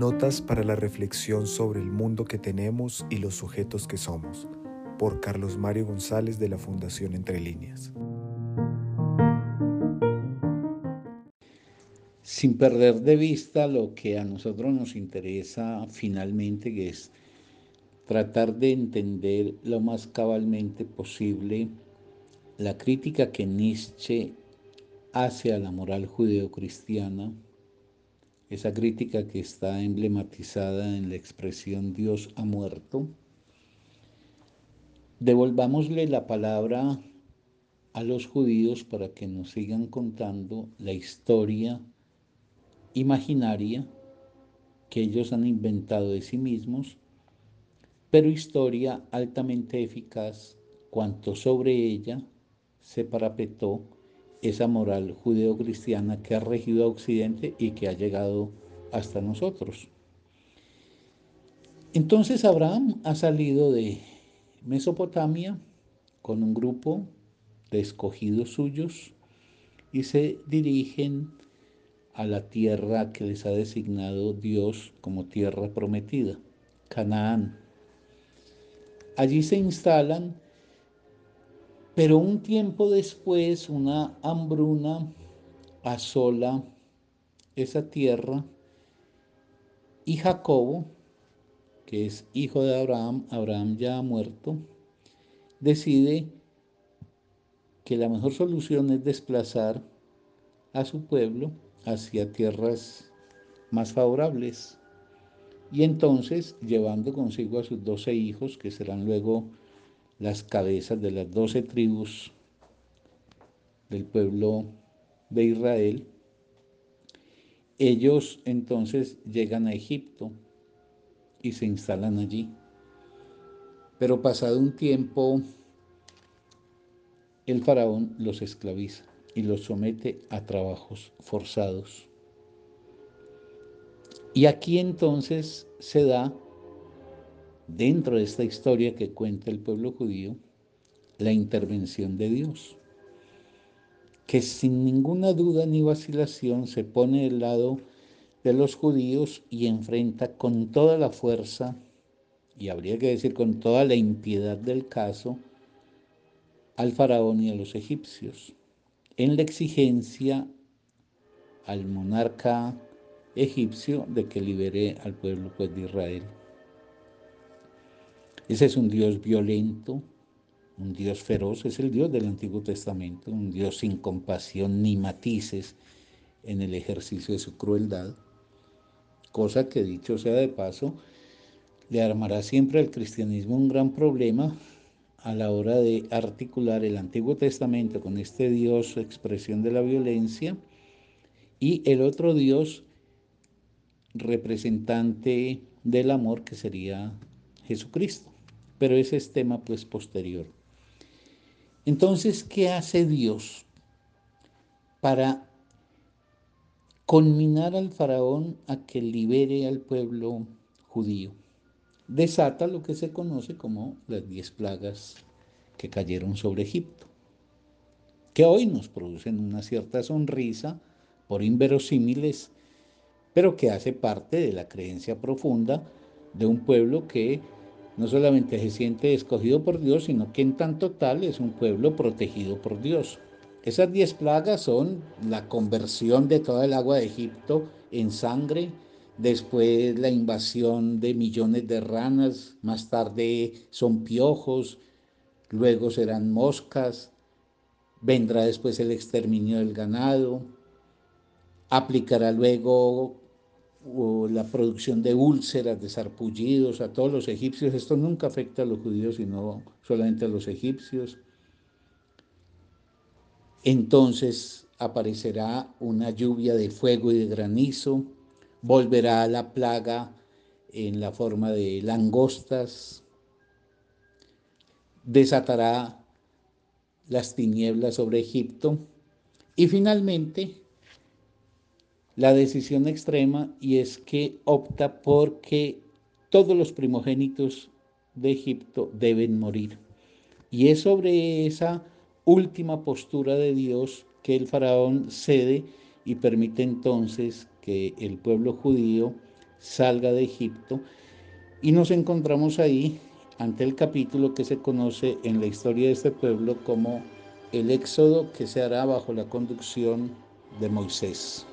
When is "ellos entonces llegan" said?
117.78-119.66